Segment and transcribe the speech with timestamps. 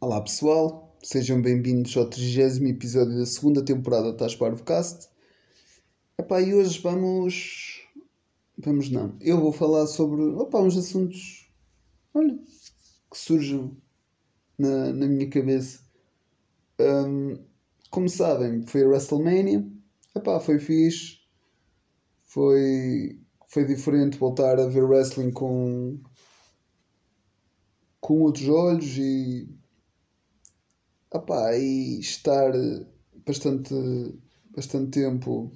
[0.00, 5.08] Olá pessoal, sejam bem-vindos ao 30 episódio da segunda temporada da Tasparvocast.
[6.16, 7.84] Epá, e hoje vamos.
[8.56, 9.16] Vamos não.
[9.20, 11.50] Eu vou falar sobre opa, uns assuntos
[12.14, 12.38] olha,
[13.10, 13.76] que surgem
[14.56, 15.80] na, na minha cabeça.
[16.78, 17.36] Um,
[17.90, 19.68] como sabem, foi a WrestleMania.
[20.14, 21.18] Epá, foi fixe.
[22.22, 23.18] Foi,
[23.48, 25.98] foi diferente voltar a ver wrestling com,
[28.00, 29.57] com outros olhos e,
[31.12, 32.52] opá, e estar
[33.26, 33.74] bastante,
[34.54, 35.50] bastante tempo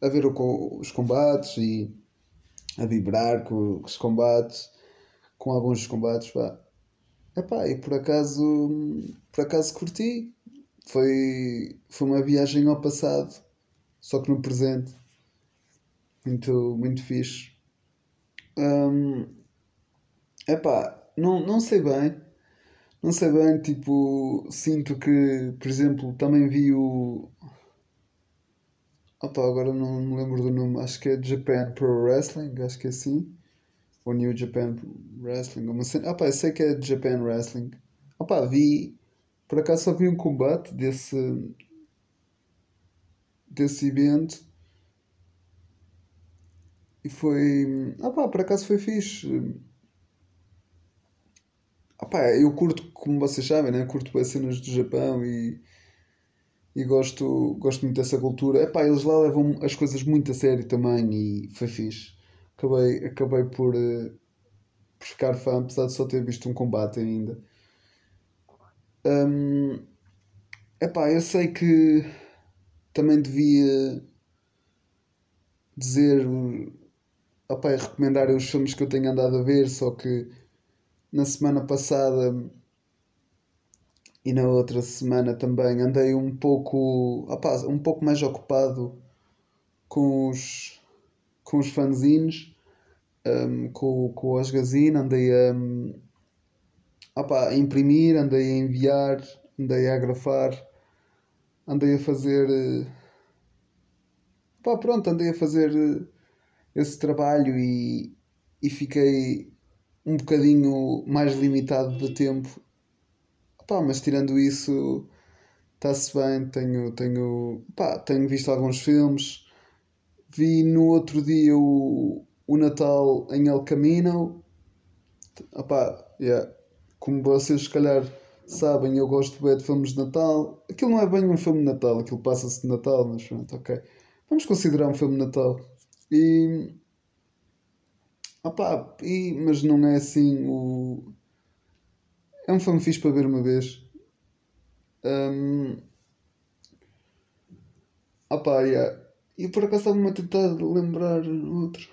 [0.00, 1.94] a ver o, os combates e
[2.78, 4.70] a vibrar com os combates,
[5.38, 6.60] com alguns combates, pá.
[7.36, 8.78] Epá, e por acaso,
[9.32, 10.32] por acaso curti.
[10.86, 13.34] Foi, foi uma viagem ao passado,
[14.00, 14.94] só que no presente.
[16.24, 17.52] Muito, muito fixe.
[18.56, 19.26] Um,
[20.46, 22.20] epá, não, não sei bem.
[23.04, 27.28] Não sei bem, tipo, sinto que, por exemplo, também vi o.
[29.22, 32.86] Opa, agora não me lembro do nome, acho que é Japan Pro Wrestling, acho que
[32.86, 33.30] é assim.
[34.06, 34.76] Ou New Japan
[35.20, 36.12] Wrestling, uma cena.
[36.12, 37.72] Opa, eu sei que é Japan Wrestling.
[38.18, 38.96] Opa, vi.
[39.48, 41.16] Por acaso só vi um combate desse.
[43.46, 44.42] desse evento.
[47.04, 47.94] E foi.
[48.00, 49.28] Opa, por acaso foi fixe
[52.14, 53.84] Opa, eu curto, como vocês sabem, né?
[53.86, 55.60] curto as cenas do Japão e,
[56.76, 58.62] e gosto, gosto muito dessa cultura.
[58.62, 62.12] Epá, eles lá levam as coisas muito a sério também e foi fixe.
[62.56, 64.10] Acabei, acabei por, uh,
[64.98, 67.36] por ficar fã, apesar de só ter visto um combate ainda.
[69.04, 69.84] Um,
[70.80, 72.04] epá, eu sei que
[72.94, 74.02] também devia
[75.76, 76.26] dizer,
[77.48, 80.28] opa, recomendar os filmes que eu tenho andado a ver, só que
[81.14, 82.34] na semana passada
[84.24, 89.00] e na outra semana também andei um pouco, opa, um pouco mais ocupado
[89.88, 90.82] com os,
[91.44, 92.52] com os fanzines,
[93.24, 95.54] um, com, com o Asgazine, andei a,
[97.14, 99.22] opa, a imprimir, andei a enviar,
[99.56, 100.50] andei a agrafar,
[101.64, 102.88] andei a fazer.
[104.64, 106.08] Pá, pronto, andei a fazer
[106.74, 108.12] esse trabalho e,
[108.60, 109.53] e fiquei
[110.06, 112.48] um bocadinho mais limitado de tempo.
[113.66, 115.06] Pá, mas tirando isso,
[115.74, 116.48] está-se bem.
[116.48, 119.46] Tenho, tenho, pá, tenho visto alguns filmes.
[120.28, 124.42] Vi no outro dia o, o Natal em El Camino.
[125.52, 126.50] Opá, yeah.
[126.98, 128.04] Como vocês, se calhar,
[128.46, 130.64] sabem, eu gosto bem de filmes de Natal.
[130.70, 133.80] Aquilo não é bem um filme de Natal, aquilo passa-se de Natal, mas pronto, ok.
[134.28, 135.60] Vamos considerar um filme de Natal.
[136.10, 136.74] E
[138.44, 141.02] Opa, e, mas não é assim o.
[142.46, 143.82] É um filme fixe para ver uma vez.
[145.02, 145.78] Um...
[148.28, 149.00] Opa, yeah.
[149.38, 151.88] E por acaso estava-me a tentar lembrar outro.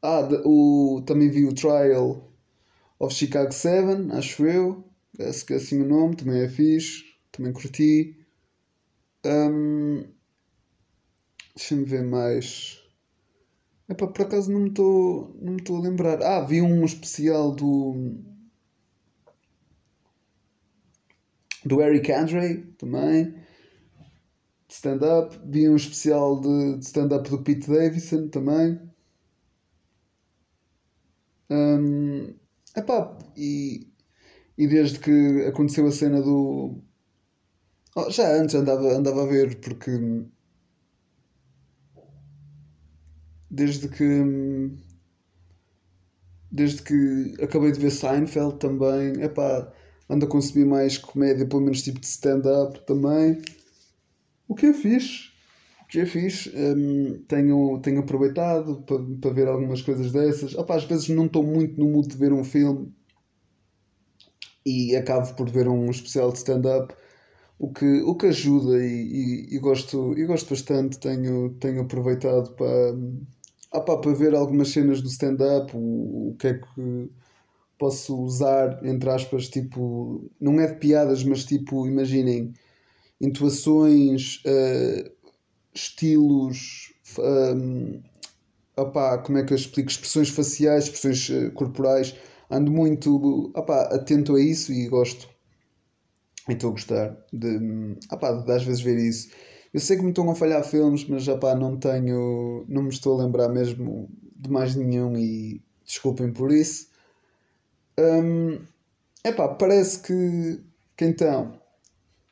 [0.00, 2.32] Ah, o, também vi o Trial
[3.00, 4.84] of Chicago 7, acho eu.
[5.18, 7.04] Acho que é assim o nome, também é fixe.
[7.32, 8.16] Também curti.
[9.24, 10.04] Um...
[11.56, 12.85] Deixa-me ver mais.
[13.88, 16.22] Epá, por acaso não me estou a lembrar.
[16.22, 18.16] Ah, vi um especial do
[21.64, 23.34] do Eric Andre também
[24.68, 25.38] stand-up.
[25.44, 28.80] Vi um especial de, de stand-up do Pete Davidson também.
[31.50, 32.34] Um,
[32.76, 33.88] epá, e,
[34.58, 36.82] e desde que aconteceu a cena do.
[37.96, 39.90] Oh, já antes andava, andava a ver porque
[43.50, 44.70] desde que
[46.50, 49.70] desde que acabei de ver Seinfeld também, epá,
[50.08, 53.42] ando a consumir mais comédia, pelo menos tipo de stand-up também.
[54.48, 55.30] O que é fixe,
[55.82, 60.54] o que é fixe, um, tenho, tenho aproveitado para, para ver algumas coisas dessas.
[60.54, 62.92] Epá, às vezes não estou muito no mood de ver um filme
[64.64, 66.94] e acabo por ver um especial de stand-up
[67.58, 72.52] o que, o que ajuda e, e, e, gosto, e gosto bastante, tenho, tenho aproveitado
[72.52, 72.94] para,
[73.72, 77.10] ah pá, para ver algumas cenas do stand-up, o, o que é que
[77.78, 82.54] posso usar, entre aspas, tipo, não é de piadas, mas tipo, imaginem,
[83.20, 85.10] intuações, uh,
[85.74, 88.00] estilos, um,
[88.76, 92.14] opá, como é que eu explico, expressões faciais, expressões uh, corporais,
[92.50, 95.28] ando muito opá, atento a isso e gosto.
[96.48, 97.58] E estou a gostar de,
[98.10, 99.28] opá, de às vezes ver isso.
[99.76, 102.64] Eu sei que me estão a falhar filmes, mas já pá, não tenho.
[102.66, 106.88] Não me estou a lembrar mesmo de mais nenhum e desculpem por isso.
[108.00, 108.58] Um,
[109.22, 110.64] epá, parece que
[110.96, 111.60] que então,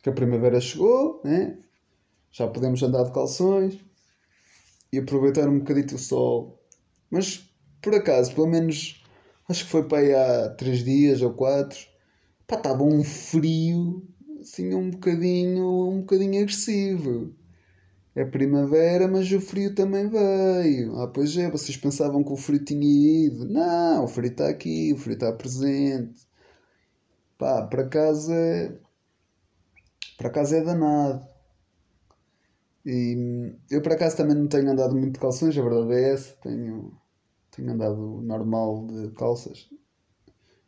[0.02, 1.58] que a primavera chegou, né?
[2.32, 3.78] já podemos andar de calções
[4.90, 6.58] e aproveitar um bocadito o sol.
[7.10, 7.46] Mas,
[7.82, 9.04] por acaso, pelo menos,
[9.50, 11.78] acho que foi para aí há três dias ou quatro,
[12.46, 14.02] pá, estava um frio,
[14.44, 17.34] assim, um bocadinho, um bocadinho agressivo.
[18.14, 20.96] É primavera, mas o frio também veio.
[21.00, 23.46] Ah, pois é, vocês pensavam que o frio tinha ido.
[23.46, 26.26] Não, o frio está aqui, o frio está presente.
[27.38, 28.78] Pá, para casa é.
[30.16, 31.26] Para casa é danado.
[32.86, 36.34] E eu por acaso também não tenho andado muito de calções, a verdade é essa.
[36.42, 36.92] Tenho,
[37.50, 39.68] tenho andado normal de calças.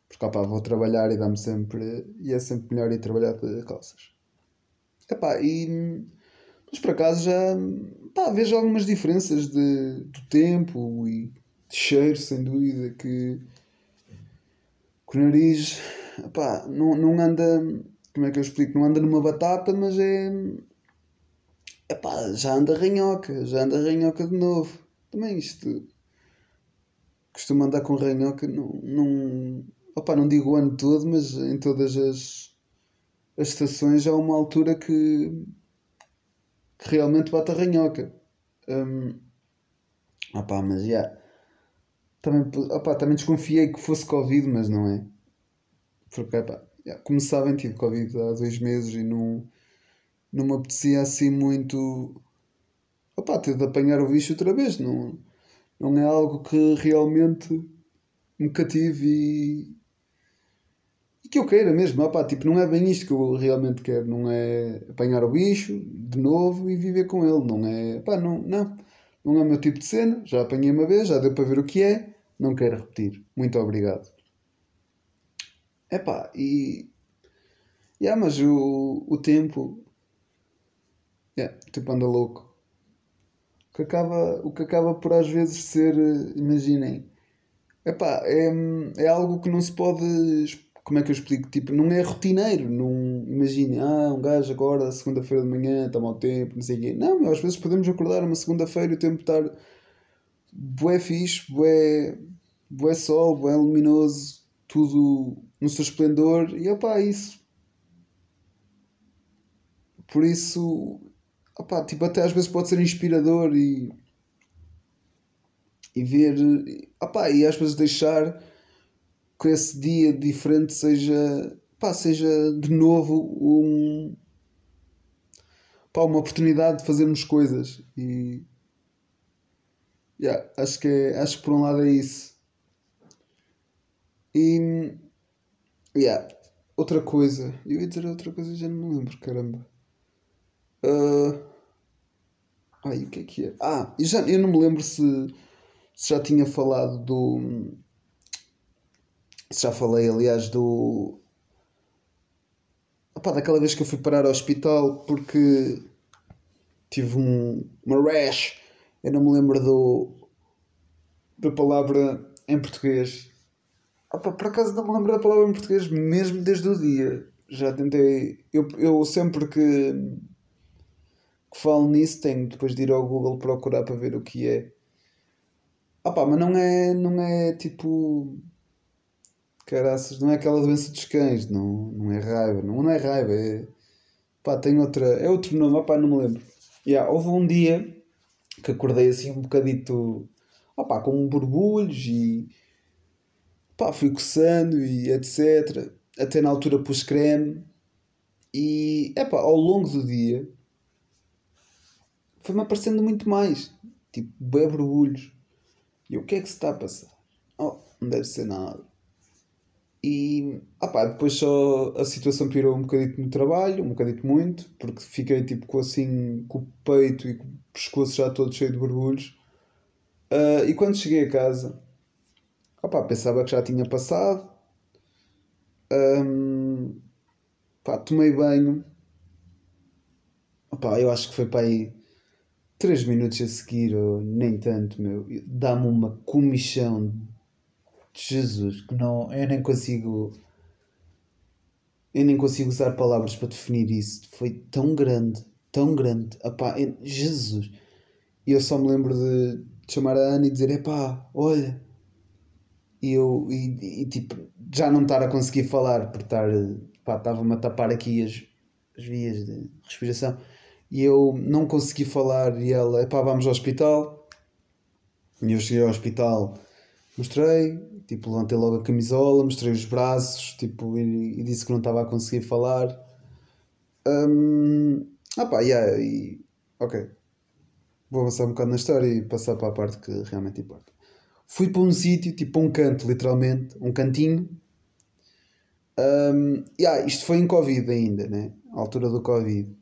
[0.09, 2.07] Porque opa, vou trabalhar e dá-me sempre.
[2.21, 4.15] E é sempre melhor ir trabalhar de calças.
[5.11, 6.05] Epá, e
[6.71, 7.57] mas por acaso já
[8.15, 11.27] pá, vejo algumas diferenças de, do tempo e
[11.69, 13.41] de cheiro, sem dúvida, que,
[15.09, 15.81] que o nariz
[16.33, 17.63] pá, não, não anda,
[18.15, 18.79] como é que eu explico?
[18.79, 20.33] Não anda numa batata, mas é.
[21.89, 24.79] Epá, já anda ranhoca, já anda ranhoca de novo.
[25.11, 25.87] Também isto.
[27.33, 29.65] Costumo andar com ranhoca, não, não,
[29.97, 32.55] opa, não digo o ano todo, mas em todas as,
[33.39, 35.47] as estações há uma altura que
[36.79, 38.15] que realmente bate a ranhoca.
[38.69, 39.19] Um,
[40.35, 40.89] opá, mas já.
[40.89, 41.19] Yeah.
[42.21, 45.05] Também, opá, também desconfiei que fosse Covid, mas não é.
[46.15, 49.49] Porque, opá, yeah, como sabem, tive Covid há dois meses e não,
[50.33, 52.21] não me apetecia assim muito.
[53.17, 54.79] Opá, ter de apanhar o bicho outra vez.
[54.79, 55.19] Não,
[55.81, 57.65] não é algo que realmente
[58.39, 59.77] me cative e,
[61.27, 62.09] e que eu queira mesmo.
[62.29, 64.07] Tipo, não é bem isto que eu realmente quero.
[64.07, 67.45] Não é apanhar o bicho de novo e viver com ele.
[67.45, 67.97] Não é.
[67.97, 68.77] Opá, não, não.
[69.25, 70.23] Não é o meu tipo de cena.
[70.25, 72.15] Já apanhei uma vez, já deu para ver o que é.
[72.39, 73.25] Não quero repetir.
[73.37, 74.09] Muito obrigado.
[75.91, 76.89] Epá, e.
[78.01, 79.83] Yeah, mas o, o tempo.
[81.37, 82.55] Yeah, o tempo anda louco.
[83.73, 85.97] O que acaba, o que acaba por às vezes ser.
[86.37, 87.11] Imaginem.
[87.85, 88.53] Epá, é,
[88.99, 90.05] é algo que não se pode
[90.87, 91.51] como é que eu explico?
[91.51, 92.71] Tipo, não é rotineiro.
[92.71, 96.81] Não, imagine, ah, um gajo agora, segunda-feira de manhã, está mau tempo, não sei o
[96.81, 96.95] quê.
[96.95, 99.43] Não, meu, às vezes podemos acordar uma segunda-feira e o tempo estar
[100.53, 102.17] bué fixe, bué,
[102.71, 106.57] bué sol, bué luminoso, tudo no seu esplendor.
[106.57, 107.45] E opá, isso.
[110.07, 111.01] Por isso,
[111.59, 113.93] opá, tipo, até às vezes pode ser inspirador e.
[115.97, 116.37] e ver.
[117.03, 118.41] Opá, e às vezes deixar
[119.39, 122.29] que esse dia diferente seja, pá, seja
[122.59, 124.17] de novo um,
[125.93, 127.83] pá, uma oportunidade de fazermos coisas.
[127.97, 128.43] E
[130.21, 132.35] yeah, acho que é, acho que por um lado é isso.
[134.35, 134.95] E
[135.97, 136.29] yeah,
[136.77, 139.67] outra coisa eu ia dizer outra coisa já não me lembro caramba.
[140.85, 141.43] Uh,
[142.85, 143.55] ai o que é que é?
[143.61, 145.03] Ah eu, já, eu não me lembro se,
[145.95, 147.77] se já tinha falado do
[149.53, 151.19] já falei, aliás, do.
[153.15, 155.83] Opa, daquela vez que eu fui parar ao hospital porque
[156.91, 158.61] tive um, uma rash.
[159.03, 160.09] Eu não me lembro do,
[161.39, 163.31] da palavra em português.
[164.13, 167.27] Opa, por acaso não me lembro da palavra em português, mesmo desde o dia.
[167.49, 168.39] Já tentei.
[168.53, 169.93] Eu, eu sempre que,
[171.53, 174.73] que falo nisso tenho depois de ir ao Google procurar para ver o que é.
[176.05, 178.39] Opa, mas não é, não é tipo
[179.67, 183.33] Caraças, não é aquela doença dos cães, não, não é raiva, não, não é raiva,
[183.35, 183.67] é.
[184.43, 185.05] Pá, tem outra.
[185.05, 186.43] É outro nome, opá, não me lembro.
[186.87, 188.01] Yeah, houve um dia
[188.63, 190.29] que acordei assim um bocadito.
[190.77, 192.49] Opá, com borbulhos e.
[193.77, 195.93] Pá, fui coçando e etc.
[196.17, 197.65] Até na altura pus creme.
[198.55, 199.13] E.
[199.17, 200.49] Epá, ao longo do dia.
[202.43, 203.73] Foi-me aparecendo muito mais.
[204.13, 205.33] Tipo, bem borbulhos.
[206.09, 207.11] E o que é que se está a passar?
[207.59, 208.85] Oh, não deve ser nada.
[210.09, 215.01] E opá, depois só a situação piorou um bocadito no trabalho, um bocadito muito, porque
[215.01, 218.79] fiquei tipo com assim com o peito e com o pescoço já todo cheio de
[218.79, 219.37] borbulhos.
[220.33, 221.83] Uh, e quando cheguei a casa,
[222.81, 224.49] opá, pensava que já tinha passado.
[225.93, 227.01] Um,
[227.83, 228.85] pá, tomei banho.
[230.71, 231.93] Opá, eu acho que foi para aí
[232.79, 235.27] 3 minutos a seguir, ou nem tanto, meu.
[235.47, 237.13] Dá-me uma comichão
[238.17, 240.33] Jesus, que não, eu nem consigo.
[242.15, 244.29] Eu nem consigo usar palavras para definir isso.
[244.33, 246.39] Foi tão grande, tão grande.
[246.43, 247.71] Epá, eu, Jesus.
[248.47, 251.81] E eu só me lembro de chamar a Ana e dizer: epá, olha.
[253.03, 254.35] E eu, e, e, tipo,
[254.75, 258.43] já não estar a conseguir falar por estar estava-me a tapar aqui as,
[258.99, 260.37] as vias de respiração
[260.91, 264.29] e eu não consegui falar e ela, pá, vamos ao hospital.
[265.43, 266.55] E eu cheguei ao hospital,
[267.17, 271.79] mostrei, tipo, levantei logo a camisola, mostrei os braços, tipo, e, e disse que não
[271.79, 272.89] estava a conseguir falar.
[274.07, 275.07] Um,
[275.37, 276.41] ah pá, yeah, e,
[276.79, 277.09] ok.
[278.11, 280.93] Vou avançar um bocado na história e passar para a parte que realmente importa.
[281.47, 284.49] Fui para um sítio, tipo um canto, literalmente, um cantinho.
[285.99, 288.53] Um, yeah, isto foi em Covid ainda, né?
[288.73, 289.75] A altura do Covid.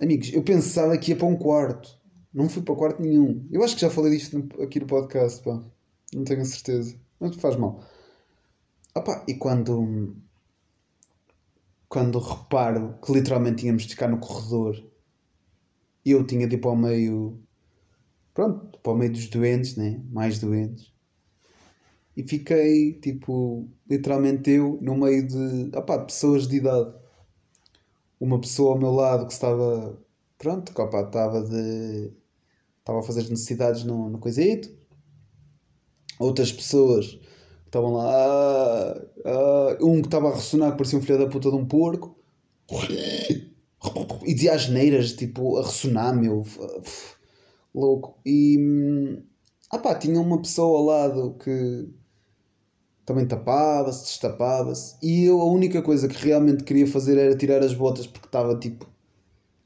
[0.00, 1.98] Amigos, eu pensava que ia para um quarto.
[2.32, 3.46] Não fui para quarto nenhum.
[3.50, 5.62] Eu acho que já falei disto aqui no podcast, pá.
[6.14, 6.96] Não tenho a certeza.
[7.18, 7.82] Mas faz mal.
[9.04, 10.14] Pá, e quando.
[11.90, 14.82] Quando reparo que literalmente tínhamos de ficar no corredor
[16.04, 17.38] e eu tinha de ir para o meio.
[18.34, 20.02] Pronto, para o meio dos doentes, né?
[20.10, 20.92] Mais doentes.
[22.16, 25.70] E fiquei, tipo, literalmente eu, no meio de.
[25.70, 26.92] De pessoas de idade
[28.20, 29.98] uma pessoa ao meu lado que estava,
[30.38, 32.12] pronto, que, opa, estava de.
[32.80, 34.70] estava a fazer as necessidades no, no coisito.
[36.20, 38.04] Outras pessoas que estavam lá.
[38.12, 41.64] Ah, ah, um que estava a ressonar que parecia um filho da puta de um
[41.64, 42.14] porco.
[44.26, 46.44] E dizia as neiras, tipo, a ressonar, meu.
[47.74, 48.20] Louco.
[48.26, 49.22] E.
[49.72, 51.88] Ah pá, tinha uma pessoa ao lado que
[53.06, 54.96] também tapava-se, destapava-se.
[55.02, 58.58] E eu a única coisa que realmente queria fazer era tirar as botas porque estava
[58.58, 58.86] tipo.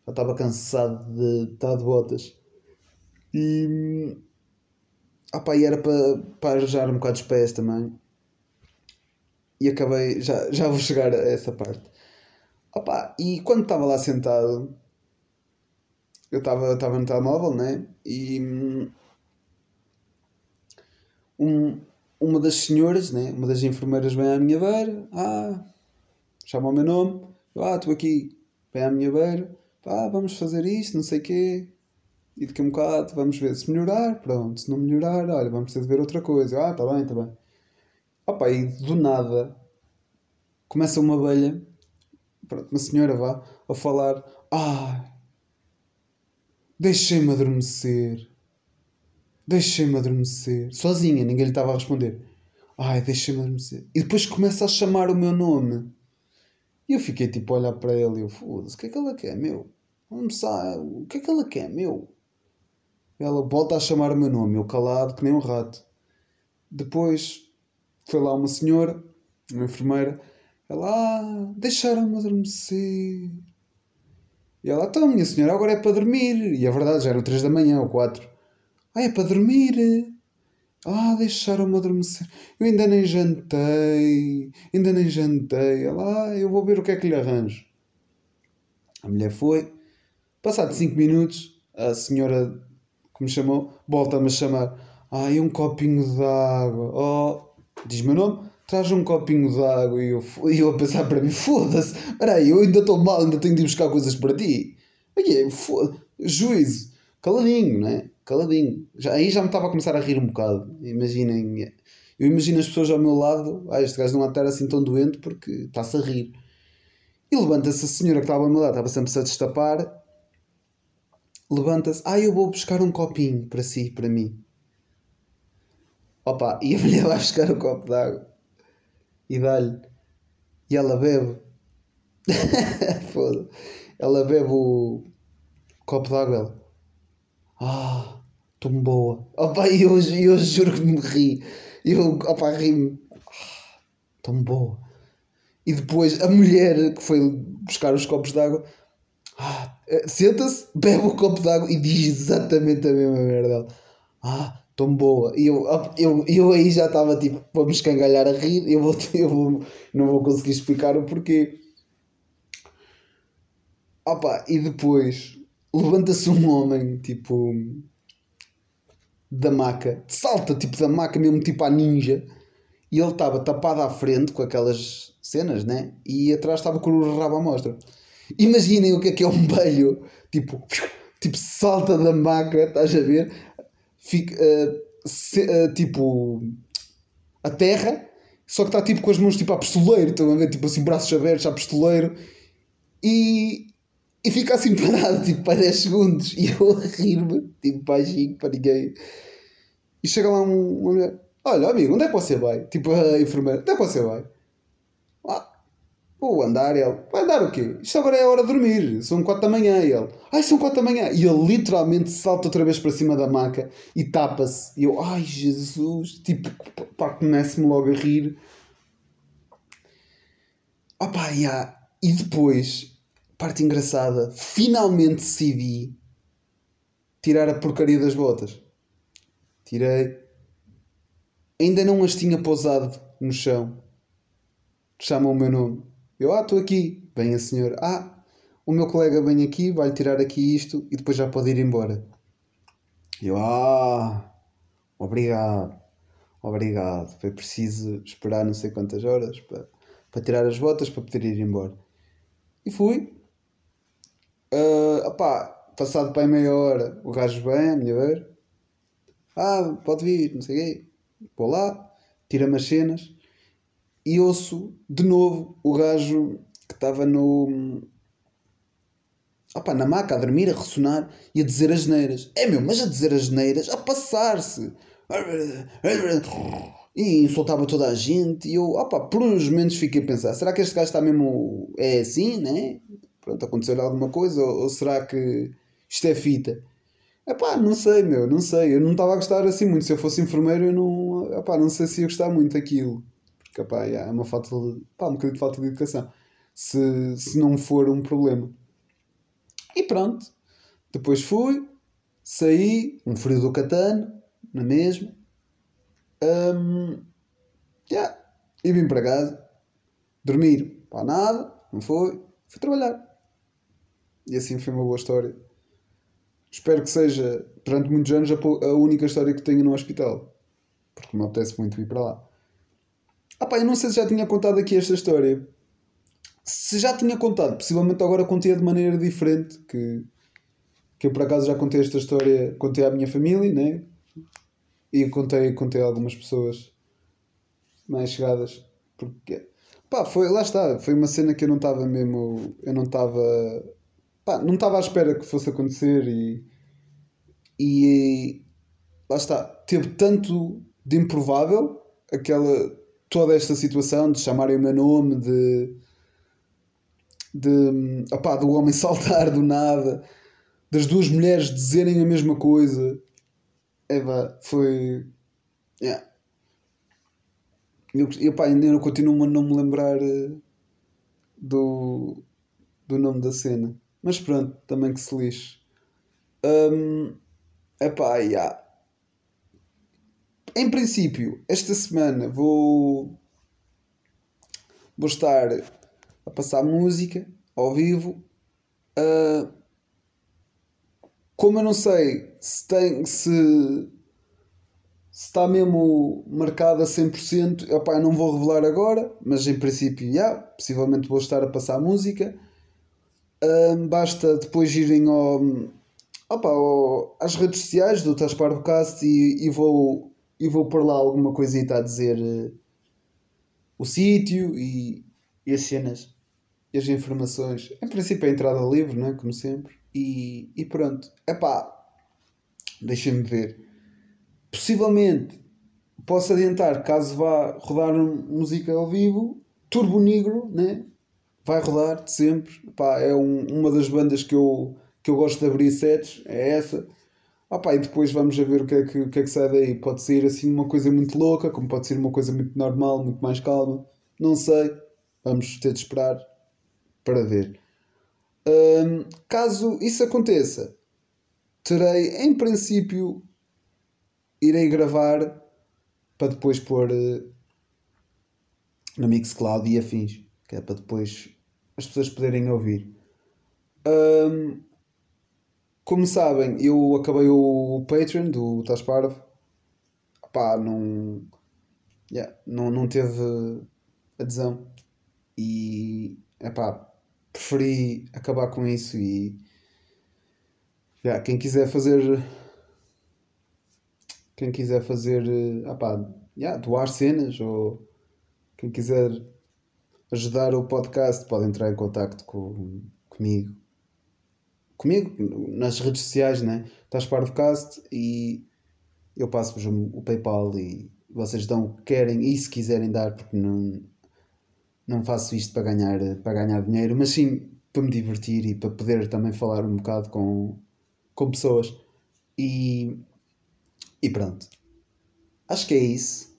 [0.06, 2.36] Já estava cansado de estar de botas.
[3.34, 4.16] E.
[5.34, 7.92] Ah e era para, para arejar um bocado os pés também.
[9.60, 10.20] E acabei.
[10.20, 11.90] Já, já vou chegar a essa parte.
[12.76, 14.74] Ah e quando estava lá sentado.
[16.30, 17.86] Eu estava no telemóvel, né?
[18.04, 18.90] E.
[21.38, 21.80] Um,
[22.24, 25.64] uma das senhoras, né, uma das enfermeiras vem à minha beira, ah,
[26.44, 27.26] chama o meu nome,
[27.56, 28.36] ah, estou aqui,
[28.72, 29.50] vem à minha beira,
[29.84, 31.68] ah, vamos fazer isto, não sei o quê,
[32.36, 35.72] e daqui a um bocado vamos ver se melhorar, pronto, se não melhorar, olha, vamos
[35.72, 37.32] ter de ver outra coisa, ah, está bem, está bem.
[38.26, 39.56] Opa, e do nada
[40.68, 41.62] começa uma abelha,
[42.48, 45.04] pronto, uma senhora vá, a falar, ah,
[46.78, 48.28] deixei-me adormecer.
[49.46, 50.74] Deixem-me adormecer.
[50.74, 52.20] Sozinha, ninguém lhe estava a responder.
[52.78, 53.86] Ai, deixem-me adormecer.
[53.94, 55.92] E depois começa a chamar o meu nome.
[56.88, 58.98] E eu fiquei tipo a olhar para ele e eu, foda-se, o que é que
[58.98, 59.70] ela quer, meu?
[60.10, 62.13] Almoçar, o que é que ela quer, meu?
[63.18, 65.84] Ela volta a chamar o meu nome, eu calado, que nem um rato.
[66.70, 67.42] Depois
[68.08, 69.02] foi lá uma senhora,
[69.52, 70.20] uma enfermeira,
[70.68, 73.30] ela, ah, deixaram-me adormecer.
[74.62, 76.54] E ela, então, minha senhora, agora é para dormir.
[76.54, 78.26] E a é verdade, já eram 3 da manhã ou 4.
[78.94, 80.14] Ah, é para dormir.
[80.86, 82.26] Ah, deixaram-me adormecer.
[82.58, 84.50] Eu ainda nem jantei.
[84.72, 85.84] Ainda nem jantei.
[85.84, 87.64] Ela, ah, eu vou ver o que é que lhe arranjo.
[89.02, 89.72] A mulher foi.
[90.42, 92.58] Passado 5 minutos, a senhora
[93.16, 95.06] que me chamou volta-me a chamar.
[95.10, 96.90] Ah, e um copinho de água.
[96.94, 98.48] Oh, diz meu nome.
[98.66, 100.02] Traz um copinho de água.
[100.02, 101.96] E eu, eu a pensar para mim: foda-se.
[101.96, 104.76] Espera aí, eu ainda estou mal, ainda tenho de ir buscar coisas para ti.
[105.16, 105.48] Aí,
[106.20, 106.92] juízo.
[107.22, 108.10] Caladinho, não é?
[108.24, 108.86] caladinho.
[108.96, 110.74] Já, aí já me estava a começar a rir um bocado.
[110.82, 111.72] Imaginem.
[112.18, 114.68] Eu imagino as pessoas ao meu lado, ah, este gajo não há de estar assim
[114.68, 116.32] tão doente porque está-se a rir.
[117.30, 120.03] E levanta-se a senhora que estava ao meu lado, estava sempre -se a destapar.
[121.50, 124.42] Levanta-se, ah, eu vou buscar um copinho para si, para mim.
[126.24, 128.34] Opa, e a mulher vai buscar o um copo de água
[129.28, 129.80] e dá-lhe.
[130.70, 131.38] E ela bebe.
[133.12, 133.48] Foda.
[133.98, 135.04] Ela bebe o
[135.84, 136.36] copo de água.
[136.36, 136.64] Ela.
[137.60, 138.20] Ah,
[138.58, 139.26] tão boa.
[139.36, 141.44] Opa, e eu, eu juro que me ri.
[141.84, 142.98] Eu, opa, ri-me.
[143.12, 143.80] Ah,
[144.22, 144.78] tão boa.
[145.66, 147.20] E depois a mulher que foi
[147.62, 148.64] buscar os copos de água
[149.38, 153.66] ah, eh, senta-se, bebe o copo de água e diz exatamente a mesma merda.
[154.22, 155.32] Ah, tão boa.
[155.36, 155.66] E eu,
[155.98, 158.70] eu, eu aí já estava tipo, para me escangalhar a rir.
[158.70, 159.62] Eu, vou, eu vou,
[159.92, 161.60] não vou conseguir explicar o porquê.
[164.06, 165.38] Opa, e depois
[165.74, 167.52] levanta-se um homem, tipo,
[169.30, 172.24] da maca, salta tipo da maca mesmo tipo a ninja
[172.92, 175.94] e ele estava tapado à frente com aquelas cenas, né?
[176.06, 177.76] E atrás estava com o rabo à mostra.
[178.38, 180.66] Imaginem o que é que é um belho, tipo,
[181.20, 183.32] tipo salta da maca, estás a ver?
[183.98, 186.42] Fica, uh, se, uh, tipo,
[187.42, 188.08] a terra,
[188.46, 190.50] só que está tipo com as mãos tipo a pistoleiro, estão a ver?
[190.50, 192.14] Tipo assim, braços abertos a pistoleiro.
[193.02, 193.66] E,
[194.24, 196.34] e fica assim parado, tipo, para 10 segundos.
[196.34, 198.94] E eu a rir-me, tipo, baixinho, para ninguém.
[200.02, 201.14] E chega lá um, uma mulher:
[201.44, 202.64] Olha, amigo, onde é que você vai?
[202.66, 204.24] Tipo, a enfermeira: Onde é que você vai?
[206.24, 206.74] Vou andar.
[206.74, 207.76] Ele, vai andar o quê?
[207.82, 209.02] Isto agora é a hora de dormir.
[209.02, 209.84] São 4 da manhã.
[209.84, 211.10] E ele, ai, são 4 da manhã.
[211.10, 214.72] E ele literalmente salta outra vez para cima da maca e tapa-se.
[214.80, 216.12] E eu, ai, Jesus.
[216.20, 216.48] Tipo,
[216.96, 218.38] pá, começo-me logo a rir.
[220.98, 221.78] Opa, yeah.
[222.02, 222.98] E depois,
[223.36, 225.94] parte engraçada, finalmente decidi
[227.20, 228.58] tirar a porcaria das botas.
[229.62, 230.18] Tirei.
[231.60, 233.84] Ainda não as tinha pousado no chão.
[234.98, 235.93] Chamam o meu nome.
[236.18, 237.08] Eu, ah, estou aqui.
[237.16, 237.76] Vem a senhora.
[237.82, 238.22] Ah,
[238.64, 242.04] o meu colega vem aqui, vai tirar aqui isto e depois já pode ir embora.
[243.22, 244.32] Eu, ah,
[244.98, 245.74] obrigado.
[246.42, 247.18] Obrigado.
[247.20, 249.68] Foi preciso esperar não sei quantas horas para,
[250.10, 251.74] para tirar as botas para poder ir embora.
[252.64, 253.12] E fui.
[254.52, 258.28] Uh, opá, passado aí meia hora, o gajo vem, a minha ver.
[259.36, 260.84] Ah, pode vir, não sei o quê.
[261.36, 261.92] Vou lá,
[262.28, 263.13] tira-me as cenas
[264.04, 267.82] e ouço de novo o gajo que estava no.
[269.54, 272.30] Opa, na maca a dormir, a ressonar e a dizer as neiras.
[272.36, 274.72] É meu, mas a dizer as neiras, a passar-se.
[276.96, 278.48] E insultava toda a gente.
[278.48, 281.72] E eu, opa, por uns momentos fiquei a pensar: será que este gajo está mesmo.
[281.78, 282.80] É assim, né?
[283.20, 284.42] Pronto, aconteceu alguma coisa?
[284.42, 285.50] Ou, ou será que
[285.88, 286.62] isto é fita?
[287.26, 288.74] Epá, não sei, meu, não sei.
[288.74, 289.84] Eu não estava a gostar assim muito.
[289.84, 291.38] Se eu fosse enfermeiro, eu não.
[291.38, 293.02] Epá, não sei se ia gostar muito daquilo.
[293.54, 294.84] Porque, epá, é uma falta de.
[294.98, 296.12] Pá, um bocadinho de falta de educação.
[296.52, 298.50] Se, se não for um problema.
[299.76, 300.26] E pronto.
[300.92, 301.68] Depois fui,
[302.22, 304.12] saí, um frio do catano,
[304.52, 305.14] na mesma.
[306.22, 307.02] Um,
[307.90, 308.18] yeah.
[308.64, 309.48] E vim para casa.
[310.24, 312.22] Dormir, pá, nada, não foi.
[312.48, 313.02] Fui trabalhar.
[314.26, 315.36] E assim foi uma boa história
[316.54, 320.32] espero que seja, durante muitos anos, a, única história que tenho no hospital.
[320.94, 322.28] Porque me apetece muito ir para lá.
[323.38, 325.46] Ah pá, eu não sei se já tinha contado aqui esta história.
[326.44, 329.58] Se já tinha contado, possivelmente agora contei de maneira diferente.
[329.60, 330.04] Que,
[330.98, 333.82] que eu por acaso já contei esta história, contei à minha família, né?
[334.92, 336.72] E contei, contei a algumas pessoas
[337.88, 338.64] mais chegadas.
[338.96, 339.48] Porque,
[339.90, 342.54] pá, foi, lá está, foi uma cena que eu não estava mesmo.
[342.62, 343.20] Eu não estava
[344.24, 346.44] pá, não estava à espera que fosse acontecer e,
[347.58, 348.42] e
[349.08, 351.80] lá está, teve tanto de improvável
[352.12, 352.83] aquela
[353.14, 355.72] toda esta situação de chamarem o meu nome, de,
[357.32, 360.02] de opá, do homem saltar do nada,
[360.68, 363.00] das duas mulheres dizerem a mesma coisa.
[363.88, 365.06] Eva, foi.
[365.80, 366.04] Yeah.
[367.94, 370.32] Eu, pá, ainda continuo a não me lembrar eh,
[371.38, 372.20] do,
[372.88, 373.76] do nome da cena.
[374.02, 375.58] Mas pronto, também que se lixe.
[376.44, 377.14] Um,
[377.80, 378.60] epá, yeah.
[380.56, 383.18] Em princípio, esta semana vou,
[384.96, 385.48] vou estar
[386.26, 388.22] a passar música ao vivo.
[388.98, 389.52] Uh,
[391.36, 393.88] como eu não sei se tem se,
[395.10, 401.08] está mesmo marcado a 100%, epá, não vou revelar agora, mas em princípio, yeah, possivelmente
[401.08, 402.34] vou estar a passar música
[403.88, 405.40] basta depois irem ao,
[406.28, 406.48] opa,
[407.20, 411.80] às redes sociais do Tasparcast e, e, vou, e vou pôr lá alguma coisita a
[411.80, 412.52] dizer uh,
[413.78, 415.04] o sítio e,
[415.46, 416.14] e as cenas
[416.72, 417.72] e as informações.
[417.82, 419.12] Em princípio é entrada livre, não é?
[419.14, 419.76] Como sempre.
[419.94, 421.08] E, e pronto.
[421.26, 421.70] Epá,
[422.82, 423.60] deixem-me ver.
[424.50, 425.42] Possivelmente
[426.06, 430.84] posso adiantar, caso vá rodar música ao vivo, Turbo Negro, né?
[431.44, 432.52] vai rodar de sempre.
[432.74, 436.56] Pá, é um, uma das bandas que eu, que eu gosto de abrir sets, é
[436.56, 436.86] essa.
[437.48, 439.48] Pá, e depois vamos a ver o que, é que, o que é que sai
[439.48, 439.74] daí.
[439.76, 443.22] Pode ser assim uma coisa muito louca, como pode ser uma coisa muito normal, muito
[443.22, 443.86] mais calma.
[444.18, 444.74] Não sei.
[445.22, 446.18] Vamos ter de esperar
[447.04, 447.58] para ver.
[448.46, 450.76] Um, caso isso aconteça,
[451.62, 453.22] terei em princípio
[454.40, 455.42] irei gravar
[456.18, 457.32] para depois pôr uh,
[458.98, 461.30] no Mixcloud e afins, que é para depois
[461.76, 462.94] as pessoas poderem ouvir.
[463.86, 464.62] Um,
[465.84, 469.22] como sabem, eu acabei o Patreon do Tasparvo.
[470.32, 471.22] Pá, não,
[472.10, 473.62] yeah, não, não teve
[474.18, 474.66] adesão.
[475.36, 476.92] E epá,
[477.32, 479.36] preferi acabar com isso e
[481.04, 482.22] yeah, quem quiser fazer
[484.36, 485.22] quem quiser fazer
[485.66, 486.04] epá,
[486.36, 487.86] yeah, doar cenas ou
[488.56, 489.10] quem quiser
[490.12, 493.54] ajudar o podcast, pode entrar em contato com, comigo.
[494.84, 496.66] Comigo, nas redes sociais, né?
[496.84, 498.46] Estás para o podcast e
[499.16, 503.34] eu passo-vos o PayPal e vocês dão o que querem e se quiserem dar, porque
[503.34, 503.82] não.
[504.86, 508.68] não faço isto para ganhar, para ganhar dinheiro, mas sim para me divertir e para
[508.68, 510.58] poder também falar um bocado com,
[511.14, 511.74] com pessoas.
[512.36, 512.98] E,
[514.02, 514.46] e pronto.
[515.48, 516.36] Acho que é isso.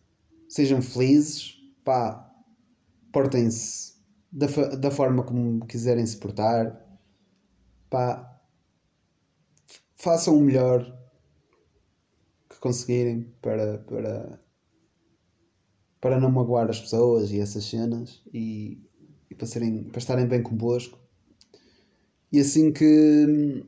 [0.47, 1.59] Sejam felizes.
[1.83, 2.31] Pá,
[3.11, 3.95] portem-se
[4.31, 6.79] da, da forma como quiserem se portar.
[7.89, 8.33] Pá,
[9.95, 10.83] façam o melhor
[12.49, 14.39] que conseguirem para, para,
[15.99, 18.79] para não magoar as pessoas e essas cenas e,
[19.29, 20.99] e para, serem, para estarem bem convosco.
[22.31, 23.65] E assim que,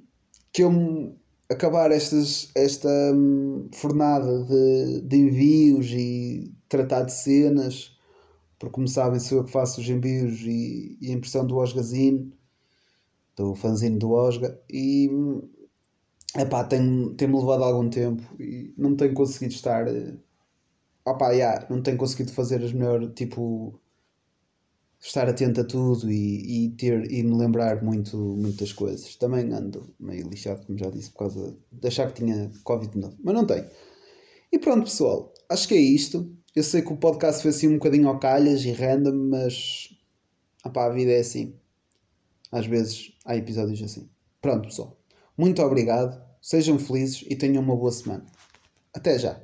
[0.52, 1.18] que eu
[1.50, 7.98] acabar estas, esta hum, fornada de, de envios e tratar de cenas,
[8.60, 12.34] porque como sabem sou eu que faço os envios e, a impressão do Osgazine,
[13.36, 15.10] do fanzine do Osga, e
[16.38, 19.88] epá, tem-me tem levado algum tempo e não tenho conseguido estar.
[19.88, 20.16] Eh,
[21.06, 23.80] opá, yeah, não tenho conseguido fazer as melhores, tipo,
[25.00, 29.16] estar atento a tudo e, e, ter, e me lembrar muito, muitas coisas.
[29.16, 33.34] Também ando meio lixado, como já disse, por causa de achar que tinha Covid-19, mas
[33.34, 33.66] não tenho.
[34.52, 36.32] E pronto, pessoal, acho que é isto.
[36.56, 39.90] Eu sei que o podcast foi assim um bocadinho ao calhas e random, mas
[40.66, 41.56] opá, a vida é assim.
[42.52, 44.10] Às vezes há episódios assim.
[44.42, 44.98] Pronto, pessoal.
[45.38, 48.26] Muito obrigado, sejam felizes e tenham uma boa semana.
[48.94, 49.38] Até já!